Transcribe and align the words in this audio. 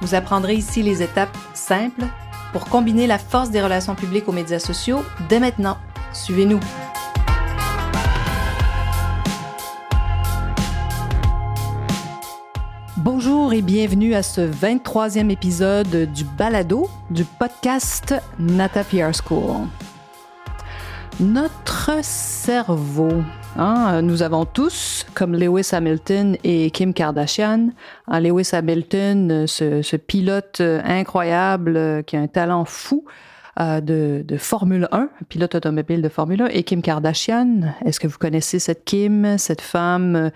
Vous 0.00 0.14
apprendrez 0.14 0.54
ici 0.54 0.82
les 0.82 1.02
étapes 1.02 1.36
simples 1.54 2.04
pour 2.52 2.66
combiner 2.66 3.06
la 3.06 3.18
force 3.18 3.50
des 3.50 3.62
relations 3.62 3.94
publiques 3.94 4.28
aux 4.28 4.32
médias 4.32 4.58
sociaux 4.58 5.02
dès 5.28 5.40
maintenant. 5.40 5.78
Suivez-nous. 6.12 6.60
Bonjour 12.98 13.52
et 13.52 13.62
bienvenue 13.62 14.14
à 14.14 14.22
ce 14.22 14.40
23e 14.40 15.30
épisode 15.30 16.12
du 16.12 16.24
balado 16.24 16.88
du 17.10 17.24
podcast 17.24 18.14
Nata 18.38 18.84
PR 18.84 19.12
School. 19.14 19.66
Notre 21.20 22.00
cerveau 22.02 23.22
Hein, 23.58 24.02
nous 24.02 24.22
avons 24.22 24.44
tous, 24.44 25.06
comme 25.14 25.34
Lewis 25.34 25.70
Hamilton 25.72 26.36
et 26.44 26.70
Kim 26.70 26.92
Kardashian, 26.92 27.70
hein, 28.06 28.20
Lewis 28.20 28.50
Hamilton, 28.52 29.46
ce, 29.46 29.96
pilote 29.96 30.60
incroyable 30.60 32.04
qui 32.06 32.16
a 32.16 32.20
un 32.20 32.26
talent 32.26 32.66
fou 32.66 33.04
euh, 33.58 33.80
de, 33.80 34.36
Formule 34.36 34.86
1, 34.92 35.08
pilote 35.30 35.54
automobile 35.54 36.02
de 36.02 36.10
Formule 36.10 36.42
1, 36.42 36.46
et 36.48 36.62
Kim 36.62 36.82
Kardashian. 36.82 37.74
Est-ce 37.86 37.98
que 37.98 38.06
vous 38.06 38.18
connaissez 38.18 38.58
cette 38.58 38.84
Kim, 38.84 39.38
cette 39.38 39.62
femme 39.62 40.16
euh, 40.16 40.30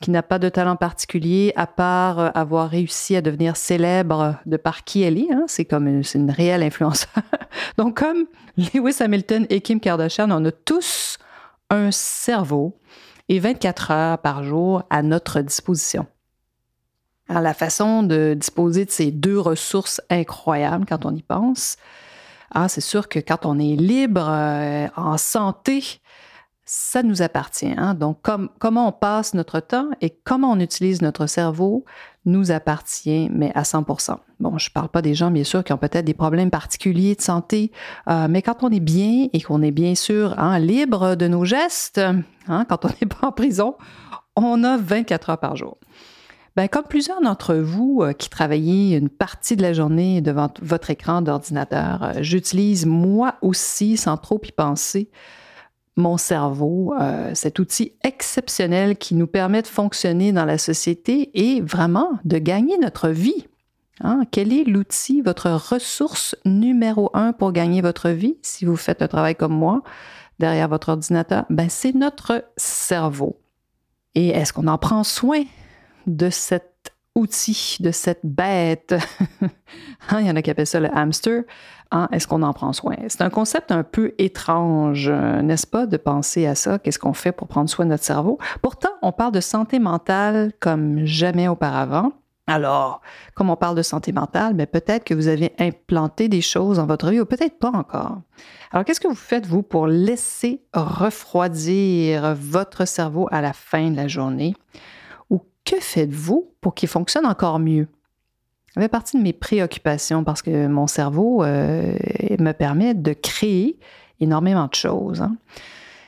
qui 0.00 0.10
n'a 0.10 0.24
pas 0.24 0.40
de 0.40 0.48
talent 0.48 0.74
particulier 0.74 1.52
à 1.54 1.68
part 1.68 2.18
euh, 2.18 2.30
avoir 2.34 2.68
réussi 2.68 3.14
à 3.14 3.20
devenir 3.20 3.56
célèbre 3.56 4.40
de 4.44 4.56
par 4.56 4.82
qui 4.82 5.02
elle 5.02 5.18
est. 5.18 5.32
Hein? 5.32 5.44
C'est 5.46 5.64
comme 5.64 5.86
une, 5.86 6.02
une 6.16 6.32
réelle 6.32 6.64
influence. 6.64 7.06
Donc, 7.78 8.00
comme 8.00 8.24
Lewis 8.56 8.96
Hamilton 8.98 9.46
et 9.50 9.60
Kim 9.60 9.78
Kardashian, 9.78 10.28
on 10.32 10.44
a 10.44 10.50
tous 10.50 11.18
un 11.70 11.90
cerveau 11.90 12.78
et 13.28 13.38
24 13.38 13.90
heures 13.90 14.18
par 14.18 14.44
jour 14.44 14.82
à 14.90 15.02
notre 15.02 15.40
disposition. 15.40 16.06
Alors, 17.28 17.42
la 17.42 17.54
façon 17.54 18.02
de 18.02 18.34
disposer 18.34 18.84
de 18.84 18.90
ces 18.90 19.10
deux 19.10 19.38
ressources 19.38 20.00
incroyables 20.10 20.84
quand 20.86 21.06
on 21.06 21.14
y 21.14 21.22
pense, 21.22 21.76
ah, 22.50 22.68
c'est 22.68 22.80
sûr 22.80 23.08
que 23.08 23.18
quand 23.18 23.46
on 23.46 23.58
est 23.58 23.76
libre, 23.76 24.26
euh, 24.28 24.86
en 24.96 25.16
santé, 25.16 26.00
ça 26.64 27.02
nous 27.02 27.22
appartient. 27.22 27.74
Hein. 27.76 27.94
Donc, 27.94 28.18
comment 28.58 28.88
on 28.88 28.92
passe 28.92 29.34
notre 29.34 29.60
temps 29.60 29.88
et 30.00 30.10
comment 30.10 30.52
on 30.52 30.60
utilise 30.60 31.02
notre 31.02 31.26
cerveau 31.26 31.84
nous 32.24 32.50
appartient, 32.50 33.28
mais 33.30 33.52
à 33.54 33.62
100% 33.62 34.16
Bon, 34.40 34.56
je 34.58 34.70
ne 34.70 34.72
parle 34.72 34.88
pas 34.88 35.02
des 35.02 35.14
gens, 35.14 35.30
bien 35.30 35.44
sûr, 35.44 35.62
qui 35.62 35.72
ont 35.72 35.78
peut-être 35.78 36.04
des 36.04 36.14
problèmes 36.14 36.50
particuliers 36.50 37.14
de 37.14 37.20
santé, 37.20 37.70
euh, 38.08 38.26
mais 38.28 38.42
quand 38.42 38.62
on 38.62 38.70
est 38.70 38.80
bien 38.80 39.28
et 39.32 39.40
qu'on 39.42 39.62
est 39.62 39.70
bien 39.70 39.94
sûr 39.94 40.38
hein, 40.38 40.58
libre 40.58 41.16
de 41.16 41.28
nos 41.28 41.44
gestes, 41.44 42.00
hein, 42.48 42.64
quand 42.68 42.84
on 42.84 42.88
n'est 42.88 43.06
pas 43.20 43.28
en 43.28 43.32
prison, 43.32 43.76
on 44.36 44.64
a 44.64 44.76
24 44.78 45.30
heures 45.30 45.38
par 45.38 45.56
jour. 45.56 45.76
Ben, 46.56 46.68
comme 46.68 46.84
plusieurs 46.84 47.20
d'entre 47.20 47.56
vous 47.56 48.00
euh, 48.02 48.12
qui 48.12 48.30
travaillez 48.30 48.96
une 48.96 49.08
partie 49.08 49.56
de 49.56 49.62
la 49.62 49.72
journée 49.72 50.20
devant 50.20 50.50
votre 50.62 50.90
écran 50.90 51.20
d'ordinateur, 51.20 52.02
euh, 52.02 52.12
j'utilise 52.20 52.86
moi 52.86 53.34
aussi, 53.42 53.96
sans 53.96 54.16
trop 54.16 54.40
y 54.42 54.52
penser, 54.52 55.10
mon 55.96 56.16
cerveau, 56.16 56.94
euh, 57.00 57.30
cet 57.34 57.58
outil 57.58 57.92
exceptionnel 58.02 58.96
qui 58.96 59.14
nous 59.14 59.26
permet 59.26 59.62
de 59.62 59.66
fonctionner 59.66 60.32
dans 60.32 60.44
la 60.44 60.58
société 60.58 61.30
et 61.34 61.60
vraiment 61.60 62.18
de 62.24 62.38
gagner 62.38 62.78
notre 62.78 63.08
vie. 63.08 63.46
Hein? 64.00 64.22
Quel 64.30 64.52
est 64.52 64.64
l'outil, 64.64 65.22
votre 65.22 65.50
ressource 65.50 66.34
numéro 66.44 67.10
un 67.14 67.32
pour 67.32 67.52
gagner 67.52 67.80
votre 67.80 68.10
vie? 68.10 68.36
Si 68.42 68.64
vous 68.64 68.76
faites 68.76 69.02
un 69.02 69.08
travail 69.08 69.36
comme 69.36 69.54
moi 69.54 69.82
derrière 70.40 70.68
votre 70.68 70.88
ordinateur? 70.88 71.44
Ben, 71.48 71.68
c'est 71.68 71.94
notre 71.94 72.44
cerveau. 72.56 73.38
Et 74.16 74.28
est-ce 74.28 74.52
qu'on 74.52 74.66
en 74.66 74.78
prend 74.78 75.04
soin 75.04 75.44
de 76.06 76.28
cet 76.28 76.73
outil, 77.14 77.78
de 77.80 77.90
cette 77.90 78.24
bête? 78.24 78.94
Hein, 80.10 80.20
il 80.20 80.26
y 80.26 80.30
en 80.30 80.36
a 80.36 80.42
qui 80.42 80.50
appellent 80.50 80.66
ça 80.66 80.80
le 80.80 80.94
hamster. 80.94 81.44
Hein, 81.90 82.08
est-ce 82.12 82.28
qu'on 82.28 82.42
en 82.42 82.52
prend 82.52 82.74
soin? 82.74 82.96
C'est 83.08 83.22
un 83.22 83.30
concept 83.30 83.72
un 83.72 83.82
peu 83.82 84.12
étrange, 84.18 85.08
n'est-ce 85.08 85.66
pas, 85.66 85.86
de 85.86 85.96
penser 85.96 86.46
à 86.46 86.54
ça? 86.54 86.78
Qu'est-ce 86.78 86.98
qu'on 86.98 87.14
fait 87.14 87.32
pour 87.32 87.48
prendre 87.48 87.70
soin 87.70 87.86
de 87.86 87.90
notre 87.90 88.04
cerveau? 88.04 88.38
Pourtant, 88.60 88.90
on 89.00 89.12
parle 89.12 89.32
de 89.32 89.40
santé 89.40 89.78
mentale 89.78 90.52
comme 90.60 91.06
jamais 91.06 91.48
auparavant. 91.48 92.12
Alors, 92.46 93.00
comme 93.34 93.48
on 93.48 93.56
parle 93.56 93.76
de 93.76 93.82
santé 93.82 94.12
mentale, 94.12 94.52
mais 94.54 94.66
peut-être 94.66 95.04
que 95.04 95.14
vous 95.14 95.28
avez 95.28 95.54
implanté 95.58 96.28
des 96.28 96.42
choses 96.42 96.76
dans 96.76 96.86
votre 96.86 97.10
vie 97.10 97.20
ou 97.20 97.24
peut-être 97.24 97.58
pas 97.58 97.70
encore. 97.70 98.20
Alors, 98.70 98.84
qu'est-ce 98.84 99.00
que 99.00 99.08
vous 99.08 99.14
faites, 99.14 99.46
vous, 99.46 99.62
pour 99.62 99.86
laisser 99.86 100.62
refroidir 100.74 102.34
votre 102.34 102.86
cerveau 102.86 103.28
à 103.30 103.40
la 103.40 103.54
fin 103.54 103.90
de 103.90 103.96
la 103.96 104.08
journée? 104.08 104.54
Que 105.64 105.76
faites-vous 105.80 106.50
pour 106.60 106.74
qu'il 106.74 106.88
fonctionne 106.88 107.26
encore 107.26 107.58
mieux? 107.58 107.88
Ça 108.74 108.80
fait 108.80 108.88
partie 108.88 109.16
de 109.16 109.22
mes 109.22 109.32
préoccupations 109.32 110.24
parce 110.24 110.42
que 110.42 110.66
mon 110.66 110.86
cerveau 110.86 111.44
euh, 111.44 111.94
me 112.40 112.52
permet 112.52 112.94
de 112.94 113.12
créer 113.12 113.78
énormément 114.20 114.66
de 114.66 114.74
choses 114.74 115.22
hein, 115.22 115.36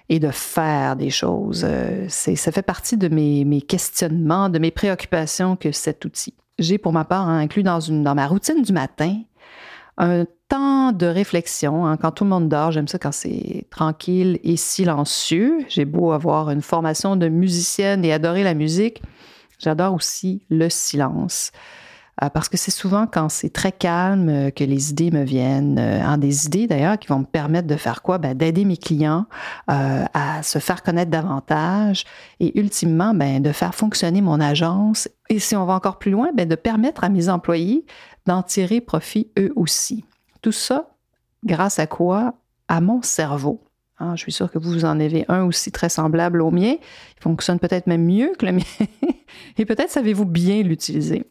et 0.09 0.19
de 0.19 0.31
faire 0.31 0.97
des 0.97 1.11
choses. 1.11 1.65
Euh, 1.65 2.09
ça 2.09 2.53
fait 2.53 2.62
partie 2.62 2.97
de 2.97 3.09
mes, 3.09 3.62
questionnements, 3.62 4.49
de 4.49 4.59
mes 4.59 4.72
préoccupations 4.72 5.55
que 5.56 5.71
cet 5.71 6.05
outil. 6.05 6.34
J'ai 6.59 6.78
pour 6.78 6.93
ma 6.93 7.05
part 7.05 7.28
hein, 7.28 7.38
inclus 7.38 7.62
dans 7.62 8.15
ma 8.15 8.27
routine 8.27 8.62
du 8.62 8.73
matin 8.73 9.21
un 9.99 10.27
temps 10.49 10.93
de 10.93 11.06
réflexion. 11.06 11.87
Hein, 11.87 11.97
quand 11.97 12.11
tout 12.12 12.25
le 12.25 12.31
monde 12.31 12.49
dort, 12.49 12.73
j'aime 12.73 12.88
ça 12.88 12.99
quand 12.99 13.12
c'est 13.12 13.67
tranquille 13.71 14.38
et 14.44 14.56
silencieux. 14.56 15.59
J'ai 15.69 15.84
beau 15.84 16.12
avoir 16.12 16.50
une 16.50 16.62
formation 16.62 17.17
de 17.17 17.28
musicienne 17.28 18.05
et 18.05 18.12
adorer 18.12 18.43
la 18.43 18.55
musique, 18.55 19.03
j'adore 19.59 19.94
aussi 19.94 20.43
le 20.50 20.69
silence. 20.69 21.53
Euh, 22.22 22.31
parce 22.31 22.49
que 22.49 22.56
c'est 22.56 22.71
souvent 22.71 23.06
quand 23.06 23.28
c'est 23.28 23.50
très 23.50 23.72
calme 23.72 24.28
euh, 24.31 24.50
que 24.50 24.65
les 24.65 24.91
idées 24.91 25.11
me 25.11 25.22
viennent, 25.22 25.78
euh, 25.78 26.17
des 26.17 26.47
idées 26.47 26.67
d'ailleurs 26.67 26.99
qui 26.99 27.09
vont 27.09 27.19
me 27.19 27.27
permettre 27.27 27.69
de 27.69 27.77
faire 27.77 28.00
quoi? 28.00 28.17
Ben, 28.17 28.34
d'aider 28.34 28.65
mes 28.65 28.78
clients 28.78 29.27
à 29.69 30.43
se 30.43 30.59
faire 30.59 30.83
connaître 30.83 31.11
davantage 31.11 32.05
et 32.41 32.59
ultimement 32.59 33.12
ben, 33.12 33.43
de 33.43 33.53
faire 33.53 33.75
fonctionner 33.75 34.22
mon 34.22 34.41
agence. 34.41 35.09
Et 35.28 35.39
si 35.39 35.55
on 35.56 35.67
va 35.67 35.75
encore 35.75 35.99
plus 35.99 36.11
loin, 36.11 36.31
ben, 36.34 36.49
de 36.49 36.55
permettre 36.55 37.05
à 37.05 37.11
mes 37.11 37.28
employés 37.28 37.84
d'en 38.25 38.43
tirer 38.43 38.81
profit 38.81 39.31
eux 39.38 39.53
aussi. 39.55 40.05
Tout 40.41 40.53
ça 40.53 40.88
grâce 41.44 41.78
à 41.78 41.87
quoi? 41.87 42.34
À 42.69 42.81
mon 42.81 43.03
cerveau. 43.03 43.66
Hein, 43.98 44.14
je 44.14 44.22
suis 44.22 44.32
sûre 44.32 44.50
que 44.50 44.58
vous 44.58 44.84
en 44.84 45.00
avez 45.00 45.24
un 45.28 45.44
aussi 45.44 45.72
très 45.72 45.88
semblable 45.88 46.42
au 46.42 46.50
mien. 46.50 46.74
Il 46.76 47.22
fonctionne 47.22 47.58
peut-être 47.58 47.86
même 47.86 48.04
mieux 48.04 48.32
que 48.38 48.44
le 48.44 48.52
mien. 48.52 48.86
Et 49.58 49.64
peut-être 49.64 49.90
savez-vous 49.90 50.26
bien 50.26 50.62
l'utiliser. 50.62 51.24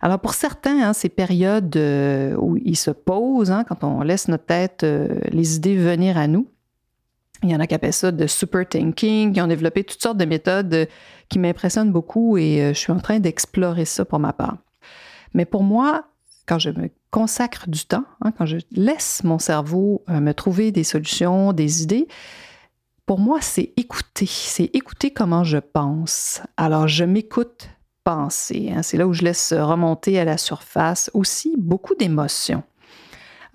Alors 0.00 0.18
pour 0.18 0.34
certains, 0.34 0.82
hein, 0.82 0.92
ces 0.94 1.08
périodes 1.08 1.76
euh, 1.76 2.34
où 2.36 2.56
ils 2.56 2.76
se 2.76 2.90
posent, 2.90 3.50
hein, 3.50 3.64
quand 3.64 3.84
on 3.84 4.00
laisse 4.02 4.26
notre 4.28 4.46
tête, 4.46 4.82
euh, 4.82 5.20
les 5.30 5.56
idées 5.56 5.76
venir 5.76 6.16
à 6.16 6.26
nous, 6.26 6.48
il 7.44 7.50
y 7.50 7.56
en 7.56 7.60
a 7.60 7.66
qui 7.66 7.74
appellent 7.74 7.92
ça 7.92 8.10
de 8.10 8.26
super 8.26 8.68
thinking, 8.68 9.32
qui 9.32 9.40
ont 9.40 9.46
développé 9.46 9.84
toutes 9.84 10.02
sortes 10.02 10.16
de 10.16 10.24
méthodes 10.24 10.74
euh, 10.74 10.86
qui 11.28 11.38
m'impressionnent 11.38 11.92
beaucoup 11.92 12.36
et 12.36 12.72
je 12.74 12.78
suis 12.78 12.92
en 12.92 12.98
train 12.98 13.20
d'explorer 13.20 13.84
ça 13.84 14.04
pour 14.04 14.18
ma 14.18 14.32
part. 14.32 14.56
Mais 15.34 15.44
pour 15.44 15.62
moi, 15.62 16.04
quand 16.46 16.58
je 16.58 16.70
me 16.70 16.90
consacre 17.10 17.68
du 17.68 17.84
temps, 17.84 18.04
hein, 18.20 18.32
quand 18.32 18.46
je 18.46 18.58
laisse 18.72 19.22
mon 19.24 19.38
cerveau 19.38 20.02
me 20.08 20.32
trouver 20.32 20.72
des 20.72 20.84
solutions, 20.84 21.52
des 21.52 21.82
idées, 21.82 22.08
pour 23.06 23.18
moi, 23.18 23.40
c'est 23.40 23.72
écouter. 23.76 24.26
C'est 24.26 24.70
écouter 24.74 25.10
comment 25.10 25.44
je 25.44 25.58
pense. 25.58 26.40
Alors, 26.56 26.88
je 26.88 27.04
m'écoute 27.04 27.68
penser. 28.04 28.72
Hein. 28.74 28.82
C'est 28.82 28.96
là 28.96 29.06
où 29.06 29.12
je 29.12 29.22
laisse 29.22 29.52
remonter 29.52 30.18
à 30.18 30.24
la 30.24 30.38
surface 30.38 31.10
aussi 31.14 31.54
beaucoup 31.58 31.94
d'émotions. 31.94 32.62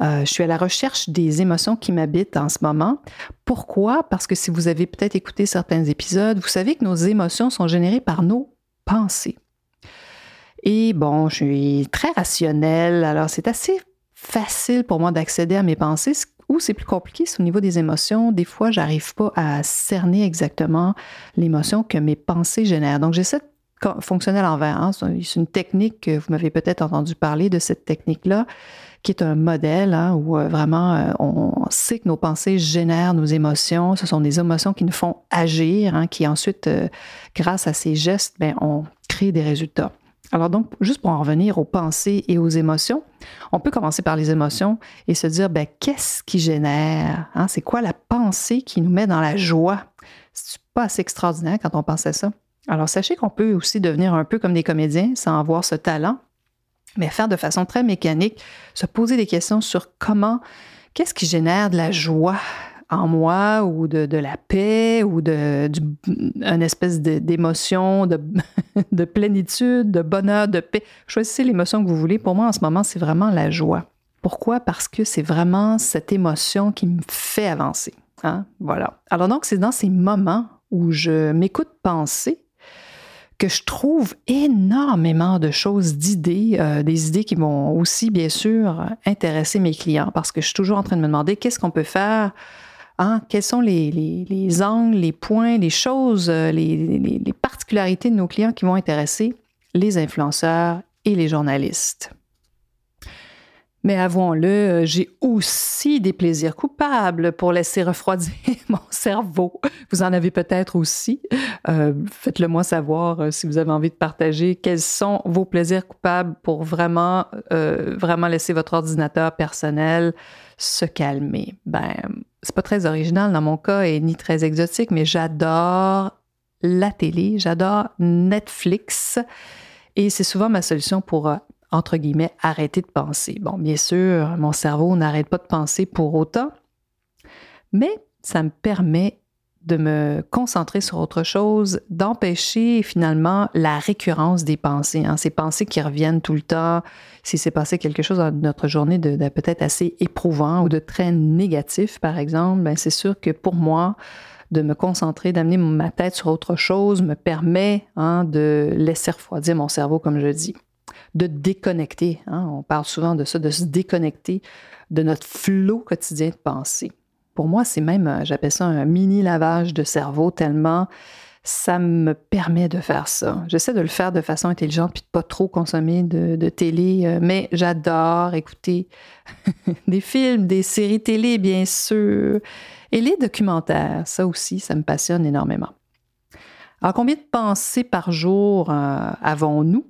Euh, 0.01 0.19
je 0.25 0.31
suis 0.31 0.43
à 0.43 0.47
la 0.47 0.57
recherche 0.57 1.09
des 1.09 1.41
émotions 1.41 1.75
qui 1.75 1.91
m'habitent 1.91 2.37
en 2.37 2.49
ce 2.49 2.59
moment. 2.61 3.01
Pourquoi? 3.45 4.03
Parce 4.03 4.27
que 4.27 4.35
si 4.35 4.51
vous 4.51 4.67
avez 4.67 4.85
peut-être 4.85 5.15
écouté 5.15 5.45
certains 5.45 5.85
épisodes, 5.85 6.39
vous 6.39 6.47
savez 6.47 6.75
que 6.75 6.83
nos 6.83 6.95
émotions 6.95 7.49
sont 7.49 7.67
générées 7.67 8.01
par 8.01 8.21
nos 8.21 8.53
pensées. 8.85 9.37
Et 10.63 10.93
bon, 10.93 11.29
je 11.29 11.35
suis 11.35 11.87
très 11.91 12.11
rationnelle, 12.11 13.03
alors 13.03 13.29
c'est 13.29 13.47
assez 13.47 13.79
facile 14.13 14.83
pour 14.83 14.99
moi 14.99 15.11
d'accéder 15.11 15.55
à 15.55 15.63
mes 15.63 15.75
pensées. 15.75 16.13
Où 16.49 16.61
c'est 16.61 16.73
plus 16.73 16.85
compliqué, 16.85 17.25
c'est 17.25 17.41
au 17.41 17.43
niveau 17.43 17.59
des 17.59 17.77
émotions. 17.77 18.31
Des 18.31 18.45
fois, 18.45 18.71
j'arrive 18.71 19.13
pas 19.15 19.33
à 19.35 19.63
cerner 19.63 20.23
exactement 20.23 20.95
l'émotion 21.35 21.83
que 21.83 21.97
mes 21.97 22.15
pensées 22.15 22.63
génèrent. 22.63 23.01
Donc, 23.01 23.13
j'essaie 23.13 23.41
fonctionner 23.99 24.39
à 24.39 24.43
l'envers. 24.43 24.81
Hein. 24.81 24.91
C'est 24.91 25.35
une 25.35 25.47
technique 25.47 26.01
que 26.01 26.17
vous 26.17 26.25
m'avez 26.29 26.49
peut-être 26.49 26.81
entendu 26.81 27.15
parler 27.15 27.49
de 27.49 27.59
cette 27.59 27.85
technique-là, 27.85 28.45
qui 29.03 29.11
est 29.11 29.21
un 29.21 29.35
modèle 29.35 29.93
hein, 29.93 30.13
où 30.13 30.37
euh, 30.37 30.47
vraiment 30.47 30.95
euh, 30.95 31.11
on 31.19 31.65
sait 31.69 31.99
que 31.99 32.07
nos 32.07 32.17
pensées 32.17 32.57
génèrent 32.57 33.13
nos 33.13 33.25
émotions. 33.25 33.95
Ce 33.95 34.07
sont 34.07 34.21
des 34.21 34.39
émotions 34.39 34.73
qui 34.73 34.83
nous 34.83 34.91
font 34.91 35.17
agir, 35.29 35.95
hein, 35.95 36.07
qui 36.07 36.27
ensuite, 36.27 36.67
euh, 36.67 36.87
grâce 37.35 37.67
à 37.67 37.73
ces 37.73 37.95
gestes, 37.95 38.35
ben, 38.39 38.55
on 38.61 38.83
crée 39.07 39.31
des 39.31 39.43
résultats. 39.43 39.91
Alors 40.31 40.49
donc, 40.49 40.71
juste 40.81 41.01
pour 41.01 41.11
en 41.11 41.19
revenir 41.19 41.57
aux 41.57 41.65
pensées 41.65 42.25
et 42.27 42.37
aux 42.37 42.49
émotions, 42.49 43.03
on 43.51 43.59
peut 43.59 43.71
commencer 43.71 44.01
par 44.01 44.15
les 44.15 44.29
émotions 44.29 44.77
et 45.07 45.13
se 45.13 45.27
dire, 45.27 45.49
ben, 45.49 45.65
qu'est-ce 45.79 46.21
qui 46.23 46.39
génère? 46.39 47.29
C'est 47.47 47.61
quoi 47.61 47.81
la 47.81 47.93
pensée 47.93 48.61
qui 48.61 48.81
nous 48.81 48.89
met 48.89 49.07
dans 49.07 49.21
la 49.21 49.37
joie? 49.37 49.85
C'est 50.33 50.59
pas 50.73 50.83
assez 50.83 51.01
extraordinaire 51.01 51.57
quand 51.61 51.75
on 51.75 51.83
pense 51.83 52.05
à 52.05 52.13
ça. 52.13 52.31
Alors, 52.67 52.89
sachez 52.89 53.15
qu'on 53.15 53.29
peut 53.29 53.53
aussi 53.53 53.79
devenir 53.79 54.13
un 54.13 54.25
peu 54.25 54.39
comme 54.39 54.53
des 54.53 54.63
comédiens 54.63 55.13
sans 55.15 55.39
avoir 55.39 55.63
ce 55.63 55.75
talent, 55.75 56.19
mais 56.97 57.07
faire 57.07 57.29
de 57.29 57.37
façon 57.37 57.65
très 57.65 57.83
mécanique, 57.83 58.41
se 58.73 58.85
poser 58.85 59.15
des 59.15 59.27
questions 59.27 59.61
sur 59.61 59.97
comment, 59.97 60.41
qu'est-ce 60.93 61.13
qui 61.13 61.25
génère 61.25 61.69
de 61.69 61.77
la 61.77 61.91
joie? 61.91 62.35
En 62.89 63.07
moi 63.07 63.63
ou 63.63 63.87
de, 63.87 64.17
la 64.17 64.37
paix 64.37 65.03
ou 65.03 65.21
de, 65.21 65.69
espèce 66.61 67.01
d'émotion, 67.01 68.05
de, 68.05 68.19
de, 68.91 69.05
plénitude, 69.05 69.91
de 69.91 70.01
bonheur, 70.01 70.47
de 70.47 70.59
paix. 70.59 70.83
Choisissez 71.07 71.43
l'émotion 71.43 71.83
que 71.83 71.89
vous 71.89 71.97
voulez. 71.97 72.19
Pour 72.19 72.35
moi, 72.35 72.47
en 72.47 72.53
ce 72.53 72.59
moment, 72.61 72.83
c'est 72.83 72.99
vraiment 72.99 73.29
la 73.29 73.49
joie. 73.49 73.85
Pourquoi? 74.21 74.59
Parce 74.59 74.87
que 74.87 75.03
c'est 75.03 75.21
vraiment 75.21 75.77
cette 75.77 76.11
émotion 76.11 76.71
qui 76.71 76.87
me 76.87 77.01
fait 77.09 77.47
avancer. 77.47 77.93
Hein? 78.23 78.45
Voilà. 78.59 78.99
Alors 79.09 79.27
donc, 79.27 79.45
c'est 79.45 79.57
dans 79.57 79.71
ces 79.71 79.89
moments 79.89 80.47
où 80.71 80.91
je 80.91 81.31
m'écoute 81.31 81.69
penser 81.83 82.43
que 83.37 83.47
je 83.47 83.63
trouve 83.63 84.15
énormément 84.25 85.37
de 85.37 85.51
choses, 85.51 85.95
d'idées, 85.95 86.57
euh, 86.59 86.81
des 86.81 87.07
idées 87.07 87.23
qui 87.23 87.35
vont 87.35 87.77
aussi, 87.77 88.09
bien 88.09 88.29
sûr, 88.29 88.87
intéresser 89.05 89.59
mes 89.59 89.73
clients 89.73 90.11
parce 90.11 90.31
que 90.31 90.41
je 90.41 90.47
suis 90.47 90.55
toujours 90.55 90.77
en 90.77 90.83
train 90.83 90.95
de 90.95 91.01
me 91.01 91.07
demander 91.07 91.35
qu'est-ce 91.35 91.59
qu'on 91.59 91.69
peut 91.69 91.83
faire, 91.83 92.31
hein, 92.97 93.21
quels 93.29 93.43
sont 93.43 93.61
les, 93.61 93.91
les, 93.91 94.61
angles, 94.61 94.97
les 94.97 95.11
points, 95.11 95.57
les 95.57 95.69
choses, 95.69 96.29
euh, 96.29 96.51
les, 96.51 97.33
particularités 97.41 98.09
de 98.09 98.15
nos 98.15 98.27
clients 98.27 98.53
qui 98.53 98.65
vont 98.65 98.75
intéresser 98.75 99.35
les 99.73 99.97
influenceurs 99.97 100.81
et 101.05 101.15
les 101.15 101.27
journalistes. 101.27 102.11
Mais 103.83 103.95
avouons-le, 103.95 104.47
euh, 104.47 104.85
j'ai 104.85 105.09
aussi 105.21 106.01
des 106.01 106.11
plaisirs 106.11 106.55
coupables 106.55 107.31
pour 107.31 107.53
laisser 107.53 107.83
refroidir 107.83 108.33
mon 108.69 108.79
cerveau. 108.89 109.61
Vous 109.91 110.01
en 110.01 110.11
avez 110.11 110.31
peut-être 110.31 110.75
aussi. 110.75 111.21
Euh, 111.69 111.93
faites-le 112.11 112.47
moi 112.47 112.63
savoir 112.63 113.31
si 113.31 113.47
vous 113.47 113.57
avez 113.57 113.71
envie 113.71 113.89
de 113.89 113.95
partager 113.95 114.55
quels 114.55 114.81
sont 114.81 115.21
vos 115.25 115.45
plaisirs 115.45 115.87
coupables 115.87 116.35
pour 116.43 116.63
vraiment, 116.63 117.25
vraiment 117.51 118.27
laisser 118.27 118.51
votre 118.51 118.73
ordinateur 118.73 119.35
personnel 119.35 120.13
se 120.57 120.85
calmer. 120.85 121.55
Ben, 121.65 121.95
c'est 122.47 122.55
pas 122.55 122.61
très 122.61 122.85
original 122.85 123.33
dans 123.33 123.41
mon 123.41 123.57
cas 123.57 123.83
et 123.83 123.99
ni 123.99 124.15
très 124.15 124.45
exotique, 124.45 124.91
mais 124.91 125.03
j'adore 125.03 126.17
la 126.61 126.91
télé, 126.91 127.37
j'adore 127.37 127.89
Netflix. 127.99 129.19
Et 129.97 130.09
c'est 130.09 130.23
souvent 130.23 130.47
ma 130.47 130.61
solution 130.61 131.01
pour 131.01 131.29
entre 131.71 131.97
guillemets, 131.97 132.31
arrêter 132.41 132.81
de 132.81 132.87
penser. 132.87 133.37
Bon, 133.41 133.57
bien 133.57 133.75
sûr, 133.75 134.37
mon 134.37 134.53
cerveau 134.53 134.95
n'arrête 134.95 135.27
pas 135.27 135.37
de 135.37 135.47
penser 135.47 135.85
pour 135.85 136.15
autant, 136.15 136.51
mais 137.73 137.91
ça 138.21 138.41
me 138.43 138.49
permet 138.49 139.19
de 139.67 139.77
me 139.77 140.23
concentrer 140.31 140.81
sur 140.81 140.97
autre 140.97 141.23
chose, 141.23 141.81
d'empêcher 141.89 142.81
finalement 142.81 143.49
la 143.53 143.79
récurrence 143.79 144.45
des 144.45 144.57
pensées, 144.57 145.05
hein, 145.05 145.17
ces 145.17 145.29
pensées 145.29 145.65
qui 145.65 145.81
reviennent 145.81 146.21
tout 146.21 146.33
le 146.33 146.41
temps. 146.41 146.81
Si 147.21 147.37
c'est 147.37 147.51
passé 147.51 147.77
quelque 147.77 148.01
chose 148.01 148.17
dans 148.17 148.31
notre 148.31 148.67
journée 148.67 148.97
de, 148.97 149.15
peut-être 149.29 149.61
assez 149.61 149.95
éprouvant 149.99 150.63
ou 150.63 150.69
de 150.69 150.79
très 150.79 151.11
négatif, 151.11 151.99
par 151.99 152.17
exemple, 152.17 152.61
ben 152.61 152.77
c'est 152.77 152.89
sûr 152.89 153.19
que 153.19 153.31
pour 153.31 153.55
moi, 153.55 153.97
de 154.51 154.61
me 154.61 154.73
concentrer, 154.73 155.33
d'amener 155.33 155.57
ma 155.57 155.91
tête 155.91 156.15
sur 156.15 156.27
autre 156.27 156.55
chose 156.55 157.01
me 157.01 157.15
permet 157.15 157.85
hein, 157.97 158.23
de 158.23 158.71
laisser 158.73 159.11
refroidir 159.11 159.57
mon 159.57 159.67
cerveau, 159.67 159.99
comme 159.99 160.21
je 160.21 160.27
dis 160.27 160.55
de 161.15 161.27
déconnecter. 161.27 162.21
Hein. 162.27 162.47
On 162.49 162.63
parle 162.63 162.85
souvent 162.85 163.15
de 163.15 163.25
ça, 163.25 163.39
de 163.39 163.49
se 163.49 163.63
déconnecter 163.63 164.41
de 164.91 165.03
notre 165.03 165.27
flot 165.27 165.79
quotidien 165.79 166.29
de 166.29 166.35
pensée. 166.35 166.91
Pour 167.37 167.47
moi, 167.47 167.63
c'est 167.63 167.81
même, 167.81 168.07
euh, 168.07 168.25
j'appelle 168.25 168.51
ça 168.51 168.65
un 168.65 168.85
mini 168.85 169.21
lavage 169.21 169.71
de 169.71 169.83
cerveau, 169.83 170.31
tellement 170.31 170.87
ça 171.43 171.77
me 171.77 172.15
permet 172.15 172.67
de 172.67 172.79
faire 172.79 173.07
ça. 173.07 173.45
J'essaie 173.47 173.75
de 173.75 173.79
le 173.79 173.87
faire 173.87 174.11
de 174.11 174.21
façon 174.21 174.49
intelligente 174.49 174.91
puis 174.91 175.03
de 175.03 175.07
pas 175.11 175.21
trop 175.21 175.47
consommer 175.47 176.01
de, 176.01 176.49
télé, 176.49 177.03
euh, 177.05 177.19
mais 177.21 177.47
j'adore 177.51 178.33
écouter 178.33 178.89
des 179.87 180.01
films, 180.01 180.47
des 180.47 180.63
séries 180.63 181.03
télé, 181.03 181.37
bien 181.37 181.65
sûr, 181.65 182.39
et 182.91 183.01
les 183.01 183.15
documentaires. 183.21 184.01
Ça 184.05 184.25
aussi, 184.25 184.59
ça 184.59 184.73
me 184.73 184.81
passionne 184.81 185.23
énormément. 185.23 185.73
Alors, 186.81 186.95
combien 186.95 187.13
de 187.13 187.27
pensées 187.31 187.83
par 187.83 188.11
jour 188.11 188.71
euh, 188.71 189.11
avons-nous? 189.21 189.85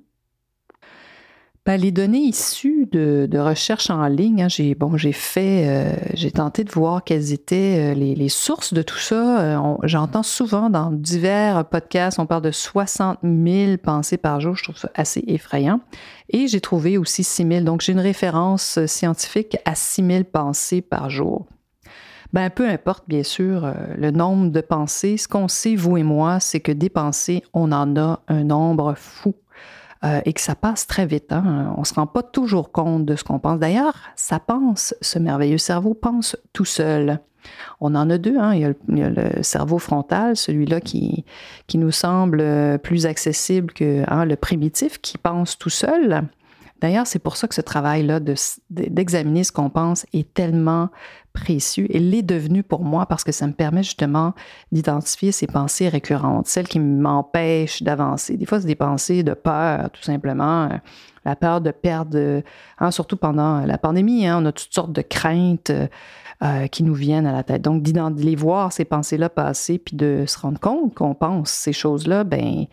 Ben, 1.68 1.78
les 1.78 1.92
données 1.92 2.20
issues 2.20 2.88
de, 2.90 3.38
recherches 3.38 3.90
en 3.90 4.06
ligne, 4.06 4.44
hein, 4.44 4.48
j'ai 4.48 4.74
bon, 4.74 4.96
j'ai 4.96 5.12
fait, 5.12 5.68
euh, 5.68 5.92
j'ai 6.14 6.30
tenté 6.30 6.64
de 6.64 6.70
voir 6.70 7.04
quelles 7.04 7.34
étaient 7.34 7.92
euh, 7.92 7.94
les, 7.94 8.28
sources 8.30 8.72
de 8.72 8.80
tout 8.80 8.96
ça. 8.96 9.40
Euh, 9.42 9.74
j'entends 9.82 10.22
souvent 10.22 10.70
dans 10.70 10.90
divers 10.90 11.66
podcasts, 11.66 12.18
on 12.18 12.24
parle 12.24 12.40
de 12.40 12.52
60 12.52 13.18
000 13.22 13.76
pensées 13.76 14.16
par 14.16 14.40
jour. 14.40 14.56
Je 14.56 14.62
trouve 14.62 14.78
ça 14.78 14.90
assez 14.94 15.22
effrayant. 15.26 15.82
Et 16.30 16.46
j'ai 16.46 16.62
trouvé 16.62 16.96
aussi 16.96 17.22
6 17.22 17.46
000. 17.46 17.60
Donc 17.64 17.82
j'ai 17.82 17.92
une 17.92 18.00
référence 18.00 18.82
scientifique 18.86 19.58
à 19.66 19.74
6 19.74 20.06
000 20.06 20.24
pensées 20.24 20.80
par 20.80 21.10
jour. 21.10 21.48
Ben, 22.32 22.48
peu 22.48 22.66
importe, 22.66 23.04
bien 23.08 23.22
sûr, 23.22 23.70
le 23.94 24.10
nombre 24.10 24.50
de 24.50 24.62
pensées. 24.62 25.18
Ce 25.18 25.28
qu'on 25.28 25.48
sait, 25.48 25.76
vous 25.76 25.98
et 25.98 26.02
moi, 26.02 26.40
c'est 26.40 26.60
que 26.60 26.72
des 26.72 26.88
pensées, 26.88 27.42
on 27.52 27.72
en 27.72 27.94
a 27.98 28.22
un 28.28 28.44
nombre 28.44 28.94
fou. 28.96 29.34
Euh, 30.04 30.20
et 30.24 30.32
que 30.32 30.40
ça 30.40 30.54
passe 30.54 30.86
très 30.86 31.06
vite. 31.06 31.32
Hein. 31.32 31.74
On 31.76 31.80
ne 31.80 31.84
se 31.84 31.94
rend 31.94 32.06
pas 32.06 32.22
toujours 32.22 32.70
compte 32.70 33.04
de 33.04 33.16
ce 33.16 33.24
qu'on 33.24 33.40
pense. 33.40 33.58
D'ailleurs, 33.58 33.94
ça 34.14 34.38
pense, 34.38 34.94
ce 35.00 35.18
merveilleux 35.18 35.58
cerveau 35.58 35.94
pense 35.94 36.36
tout 36.52 36.64
seul. 36.64 37.18
On 37.80 37.94
en 37.96 38.08
a 38.08 38.16
deux. 38.16 38.38
Hein. 38.38 38.54
Il, 38.54 38.60
y 38.96 39.02
a 39.02 39.10
le, 39.10 39.42
cerveau 39.42 39.78
frontal, 39.78 40.36
celui-là 40.36 40.80
qui, 40.80 41.24
qui 41.66 41.78
nous 41.78 41.90
semble 41.90 42.78
plus 42.82 43.06
accessible 43.06 43.72
que 43.72 44.04
hein, 44.06 44.24
le 44.24 44.36
primitif, 44.36 45.00
qui 45.00 45.18
pense 45.18 45.58
tout 45.58 45.70
seul. 45.70 46.28
D'ailleurs, 46.80 47.06
c'est 47.08 47.18
pour 47.18 47.36
ça 47.36 47.48
que 47.48 47.54
ce 47.54 47.60
travail-là 47.60 48.20
d'examiner 48.70 49.42
ce 49.42 49.50
qu'on 49.50 49.70
pense 49.70 50.06
est 50.12 50.32
tellement 50.32 50.90
précieux 51.40 51.86
et 51.90 51.98
l'est 51.98 52.22
devenu 52.22 52.62
pour 52.62 52.84
moi 52.84 53.06
parce 53.06 53.24
que 53.24 53.32
ça 53.32 53.46
me 53.46 53.52
permet 53.52 53.82
justement 53.82 54.34
d'identifier 54.72 55.32
ces 55.32 55.46
pensées 55.46 55.88
récurrentes, 55.88 56.46
celles 56.46 56.68
qui 56.68 56.80
m'empêchent 56.80 57.82
d'avancer. 57.82 58.36
Des 58.36 58.46
fois, 58.46 58.60
c'est 58.60 58.66
des 58.66 58.74
pensées 58.74 59.22
de 59.22 59.34
peur, 59.34 59.90
tout 59.90 60.02
simplement. 60.02 60.68
La 61.24 61.36
peur 61.36 61.60
de 61.60 61.70
perdre, 61.70 62.42
hein, 62.78 62.90
surtout 62.90 63.16
pendant 63.16 63.60
la 63.60 63.78
pandémie, 63.78 64.26
hein, 64.26 64.42
on 64.42 64.46
a 64.46 64.52
toutes 64.52 64.72
sortes 64.72 64.92
de 64.92 65.02
craintes 65.02 65.72
euh, 66.40 66.68
qui 66.68 66.84
nous 66.84 66.94
viennent 66.94 67.26
à 67.26 67.32
la 67.32 67.42
tête. 67.42 67.62
Donc, 67.62 67.82
de 67.82 68.22
les 68.22 68.36
voir, 68.36 68.72
ces 68.72 68.84
pensées-là 68.84 69.28
passer, 69.28 69.76
puis 69.78 69.96
de 69.96 70.22
se 70.24 70.38
rendre 70.38 70.60
compte 70.60 70.94
qu'on 70.94 71.12
pense 71.12 71.50
ces 71.50 71.72
choses-là, 71.72 72.22
ben, 72.22 72.66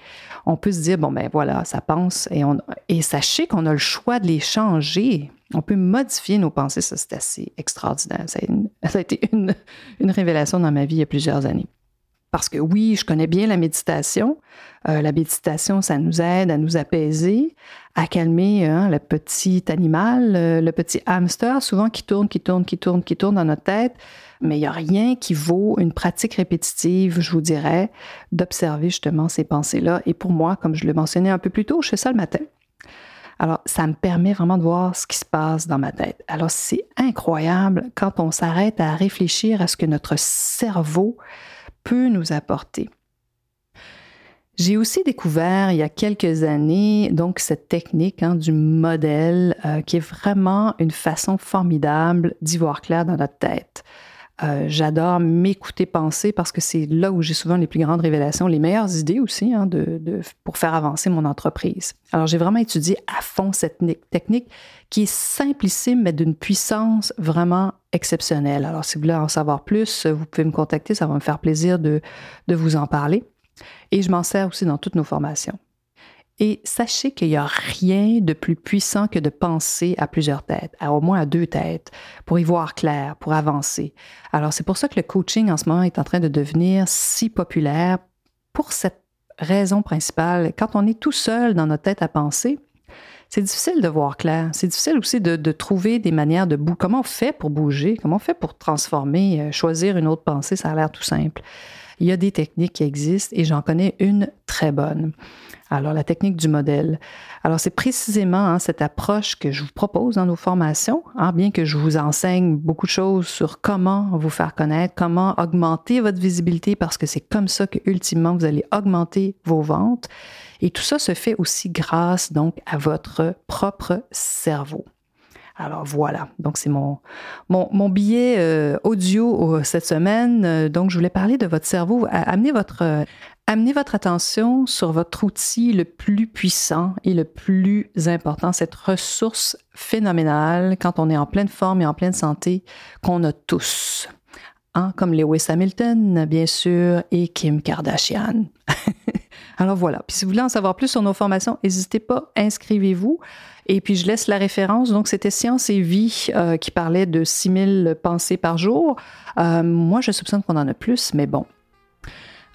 on 0.46 0.56
peut 0.56 0.72
se 0.72 0.82
dire, 0.82 1.00
bon, 1.00 1.12
ben 1.12 1.30
voilà, 1.34 1.66
ça 1.66 1.82
pense, 1.82 2.28
et, 2.30 2.46
on, 2.46 2.60
et 2.90 3.02
sachez 3.02 3.48
qu'on 3.48 3.66
a 3.66 3.72
le 3.72 3.80
choix 3.80 4.20
de 4.20 4.28
les 4.28 4.40
changer. 4.40 5.32
On 5.56 5.62
peut 5.62 5.76
modifier 5.76 6.38
nos 6.38 6.50
pensées, 6.50 6.82
ça 6.82 6.98
c'est 6.98 7.14
assez 7.14 7.54
extraordinaire. 7.58 8.26
Ça 8.28 8.40
a, 9.00 9.02
été 9.02 9.30
une, 9.32 9.56
une 10.00 10.12
révélation 10.12 10.60
dans 10.60 10.72
ma 10.72 10.86
vie 10.86 10.98
il 10.98 11.00
y 11.00 11.04
a 11.04 11.08
plusieurs 11.08 11.46
années. 11.46 11.68
Parce 12.36 12.50
que 12.50 12.58
oui, 12.58 12.98
je 12.98 13.06
connais 13.06 13.28
bien 13.28 13.48
la 13.48 13.56
méditation. 13.56 14.38
Euh, 14.90 15.02
la 15.02 15.14
méditation, 15.14 15.82
ça 15.82 15.98
nous 15.98 16.22
aide 16.22 16.52
à 16.52 16.58
nous 16.58 16.76
apaiser, 16.76 17.56
à 17.96 18.08
calmer 18.08 18.66
hein, 18.66 18.90
le 18.90 19.00
petit 19.00 19.64
animal, 19.70 20.34
le, 20.34 20.72
petit 20.72 21.00
hamster, 21.06 21.64
souvent 21.64 21.90
qui 21.90 22.04
tourne, 22.04 22.28
qui 22.28 22.42
tourne, 22.42 22.66
qui 22.66 22.78
tourne, 22.78 23.04
qui 23.04 23.16
tourne 23.16 23.36
dans 23.36 23.46
notre 23.46 23.64
tête. 23.64 23.94
Mais 24.42 24.58
il 24.58 24.60
n'y 24.60 24.68
a 24.68 24.72
rien 24.72 25.16
qui 25.16 25.34
vaut 25.34 25.78
une 25.80 25.94
pratique 25.94 26.34
répétitive, 26.34 27.22
je 27.22 27.32
vous 27.32 27.40
dirais, 27.40 27.90
d'observer 28.34 28.90
justement 28.90 29.30
ces 29.30 29.46
pensées-là. 29.46 30.02
Et 30.06 30.14
pour 30.14 30.32
moi, 30.32 30.58
comme 30.58 30.76
je 30.76 30.86
le 30.86 30.94
mentionnais 30.94 31.30
un 31.30 31.40
peu 31.40 31.50
plus 31.50 31.64
tôt, 31.64 31.82
je 31.82 31.88
fais 31.88 31.96
ça 31.96 32.12
le 32.12 32.18
matin. 32.18 32.40
Alors, 33.40 33.62
ça 33.66 33.86
me 33.86 33.94
permet 33.94 34.34
vraiment 34.34 34.58
de 34.58 34.64
voir 34.64 34.96
ce 34.96 35.06
qui 35.08 35.18
se 35.18 35.26
passe 35.26 35.68
dans 35.68 35.78
ma 35.78 35.92
tête. 35.92 36.24
Alors, 36.28 36.52
c'est 36.52 36.86
incroyable 36.96 37.92
quand 37.96 38.20
on 38.20 38.32
s'arrête 38.32 38.80
à 38.80 38.96
réfléchir 38.96 39.62
à 39.62 39.68
ce 39.68 39.78
que 39.78 39.86
notre 39.86 40.18
cerveau 40.18 41.18
peut 41.84 42.08
nous 42.08 42.32
apporter. 42.32 42.90
J'ai 44.58 44.78
aussi 44.78 45.04
découvert 45.04 45.72
il 45.72 45.78
y 45.78 45.84
a 45.84 45.90
quelques 45.90 46.44
années 46.44 47.10
donc 47.12 47.40
cette 47.40 47.68
technique 47.68 48.24
hein, 48.24 48.36
du 48.36 48.54
modèle 48.54 49.58
euh, 49.66 49.82
qui 49.82 49.98
est 49.98 50.00
vraiment 50.00 50.76
une 50.80 50.92
façon 50.92 51.38
formidable 51.38 52.36
d'y 52.42 52.58
voir 52.58 52.80
clair 52.80 53.04
dans 53.04 53.18
notre 53.18 53.38
tête. 53.38 53.84
Euh, 54.44 54.66
j'adore 54.68 55.22
m'écouter 55.22 55.86
penser 55.86 56.34
parce 56.34 56.52
que 56.52 56.60
c'est 56.60 56.88
là 56.88 57.12
où 57.12 57.22
j'ai 57.22 57.34
souvent 57.34 57.56
les 57.56 57.68
plus 57.68 57.80
grandes 57.80 58.02
révélations, 58.02 58.48
les 58.48 58.60
meilleures 58.60 58.94
idées 58.98 59.22
aussi 59.22 59.54
hein, 59.54 59.66
de, 59.66 60.22
pour 60.44 60.58
faire 60.58 60.74
avancer 60.74 61.10
mon 61.10 61.24
entreprise. 61.24 61.94
Alors, 62.12 62.28
j'ai 62.28 62.38
vraiment 62.38 62.60
étudié 62.60 62.98
à 63.08 63.22
fond 63.22 63.54
cette 63.54 63.82
technique 64.10 64.50
qui 64.90 65.04
est 65.04 65.12
simplissime, 65.12 66.04
mais 66.04 66.12
d'une 66.12 66.36
puissance 66.36 67.14
vraiment 67.18 67.74
exceptionnelle. 67.94 68.66
Alors, 68.66 68.84
si 68.84 68.96
vous 68.96 69.02
voulez 69.02 69.14
en 69.14 69.30
savoir 69.30 69.64
plus, 69.64 70.06
vous 70.06 70.26
pouvez 70.26 70.46
me 70.46 70.52
contacter, 70.52 70.96
ça 70.96 71.08
va 71.08 71.14
me 71.14 71.20
faire 71.22 71.40
plaisir 71.40 71.80
de, 71.80 72.02
de 72.50 72.56
vous 72.56 72.76
en 72.76 72.88
parler. 72.88 73.24
Et 73.92 74.02
je 74.02 74.12
m'en 74.12 74.24
sers 74.24 74.50
aussi 74.50 74.66
dans 74.66 74.78
toutes 74.78 74.96
nos 74.96 75.06
formations. 75.06 75.58
Et 76.40 76.60
sachez 76.66 77.12
qu'il 77.12 77.30
n'y 77.30 77.38
a 77.38 77.46
rien 77.46 78.20
de 78.20 78.34
plus 78.34 78.58
puissant 78.58 79.08
que 79.08 79.20
de 79.20 79.30
penser 79.30 79.96
à 79.98 80.08
plusieurs 80.08 80.44
têtes, 80.44 80.74
à 80.80 80.92
au 80.92 81.00
moins 81.00 81.22
à 81.22 81.26
deux 81.26 81.48
têtes, 81.48 81.92
pour 82.26 82.40
y 82.40 82.44
voir 82.44 82.76
clair, 82.76 83.16
pour 83.16 83.32
avancer. 83.32 83.94
Alors 84.34 84.52
c'est 84.52 84.66
pour 84.66 84.76
ça 84.76 84.90
que 84.90 84.98
le 84.98 85.04
coaching 85.04 85.50
en 85.50 85.56
ce 85.56 85.70
moment 85.70 85.84
est 85.84 85.98
en 85.98 86.04
train 86.04 86.20
de 86.20 86.28
devenir 86.28 86.86
si 86.88 87.30
populaire 87.30 88.00
pour 88.52 88.74
cette 88.74 89.02
raison 89.40 89.82
principale. 89.82 90.52
Quand 90.58 90.76
on 90.76 90.86
est 90.88 91.00
tout 91.00 91.14
seul 91.14 91.54
dans 91.54 91.68
notre 91.68 91.84
tête 91.84 92.02
à 92.02 92.10
penser, 92.10 92.60
c'est 93.30 93.42
difficile 93.42 93.82
de 93.82 93.88
voir 93.88 94.18
clair. 94.18 94.50
C'est 94.54 94.68
difficile 94.68 94.98
aussi 94.98 95.20
de, 95.20 95.52
trouver 95.52 96.00
des 96.00 96.12
manières 96.12 96.48
de 96.48 96.56
bouger. 96.56 96.78
Comment 96.80 97.00
on 97.00 97.04
fait 97.04 97.38
pour 97.38 97.50
bouger? 97.50 97.98
Comment 97.98 98.18
on 98.18 98.20
fait 98.20 98.34
pour 98.34 98.58
transformer, 98.58 99.42
euh, 99.42 99.52
choisir 99.52 99.98
une 99.98 100.08
autre 100.08 100.24
pensée? 100.24 100.56
Ça 100.56 100.70
a 100.72 100.76
l'air 100.76 100.92
tout 100.92 101.04
simple. 101.04 101.42
Il 102.00 102.08
y 102.08 102.12
a 102.12 102.18
des 102.18 102.32
techniques 102.32 102.74
qui 102.74 102.84
existent 102.84 103.36
et 103.38 103.46
j'en 103.46 103.62
connais 103.62 103.96
une 104.00 104.30
très 104.46 104.72
bonne. 104.72 105.14
Alors, 105.72 105.94
la 105.94 106.04
technique 106.04 106.36
du 106.36 106.48
modèle. 106.48 107.00
Alors, 107.44 107.60
c'est 107.60 107.72
précisément 107.72 108.46
hein, 108.46 108.60
cette 108.60 108.84
approche 108.84 109.36
que 109.36 109.52
je 109.52 109.64
vous 109.64 109.72
propose 109.74 110.16
dans 110.16 110.28
nos 110.28 110.36
formations, 110.36 111.04
hein, 111.16 111.32
bien 111.32 111.50
que 111.50 111.66
je 111.66 111.78
vous 111.78 111.98
enseigne 111.98 112.56
beaucoup 112.56 112.86
de 112.86 112.92
choses 112.92 113.28
sur 113.28 113.62
comment 113.62 114.10
vous 114.14 114.30
faire 114.30 114.54
connaître, 114.54 114.94
comment 114.96 115.34
augmenter 115.40 116.02
votre 116.02 116.20
visibilité, 116.20 116.76
parce 116.76 117.00
que 117.00 117.08
c'est 117.08 117.22
comme 117.22 117.48
ça 117.48 117.66
que, 117.66 117.80
ultimement, 117.86 118.38
vous 118.38 118.46
allez 118.46 118.64
augmenter 118.72 119.38
vos 119.44 119.62
ventes. 119.62 120.08
Et 120.62 120.70
tout 120.70 120.84
ça 120.84 121.00
se 121.00 121.16
fait 121.16 121.36
aussi 121.40 121.70
grâce, 121.70 122.32
donc, 122.32 122.60
à 122.68 122.78
votre 122.78 123.36
propre 123.48 124.04
cerveau. 124.12 124.86
Alors 125.58 125.86
voilà, 125.86 126.28
donc 126.38 126.58
c'est 126.58 126.70
mon, 126.70 127.00
mon, 127.48 127.88
billet 127.88 128.36
euh, 128.40 128.78
audio 128.84 129.64
cette 129.64 129.86
semaine. 129.86 130.44
Euh, 130.44 130.68
donc 130.68 130.90
je 130.90 130.98
voulais 130.98 131.10
parler 131.10 131.38
de 131.38 131.48
votre 131.48 131.66
cerveau. 131.66 132.06
Amenez 132.12 132.52
votre, 132.52 132.82
euh, 132.82 133.06
amenez 133.48 133.72
votre 133.72 133.96
attention 133.96 134.66
sur 134.66 134.92
votre 134.92 135.24
outil 135.24 135.72
le 135.72 135.86
plus 135.86 136.28
puissant 136.28 136.94
et 137.06 137.14
le 137.14 137.24
plus 137.24 137.90
important, 138.06 138.52
cette 138.52 138.76
ressource 138.76 139.56
phénoménale 139.74 140.76
quand 140.78 141.00
on 141.00 141.10
est 141.10 141.18
en 141.18 141.26
pleine 141.26 141.48
forme 141.48 141.82
et 141.82 141.86
en 141.86 141.94
pleine 141.94 142.14
santé 142.14 142.66
qu'on 143.02 143.24
a 143.24 143.32
tous. 143.32 144.10
Hein, 144.78 144.92
comme 144.98 145.14
Lewis 145.14 145.46
Hamilton, 145.48 146.26
bien 146.26 146.46
sûr, 146.46 147.02
et 147.12 147.30
Kim 147.30 147.62
Kardashian. 147.62 148.44
Alors 149.58 149.78
voilà. 149.78 150.04
Puis 150.06 150.18
si 150.18 150.26
vous 150.26 150.32
voulez 150.32 150.42
en 150.42 150.50
savoir 150.50 150.76
plus 150.76 150.90
sur 150.90 151.02
nos 151.02 151.14
formations, 151.14 151.58
n'hésitez 151.64 152.02
pas, 152.02 152.34
inscrivez-vous. 152.36 153.22
Et 153.68 153.82
puis 153.82 153.96
je 153.96 154.06
laisse 154.06 154.28
la 154.28 154.38
référence. 154.38 154.92
Donc 154.92 155.08
c'était 155.08 155.32
Science 155.32 155.70
et 155.70 155.82
Vie 155.82 156.28
euh, 156.36 156.58
qui 156.58 156.72
parlait 156.72 157.06
de 157.06 157.24
6000 157.24 157.98
pensées 158.02 158.38
par 158.38 158.58
jour. 158.58 158.96
Euh, 159.38 159.64
moi, 159.64 160.02
je 160.02 160.12
soupçonne 160.12 160.44
qu'on 160.44 160.56
en 160.56 160.68
a 160.68 160.74
plus, 160.74 161.14
mais 161.14 161.28
bon. 161.28 161.46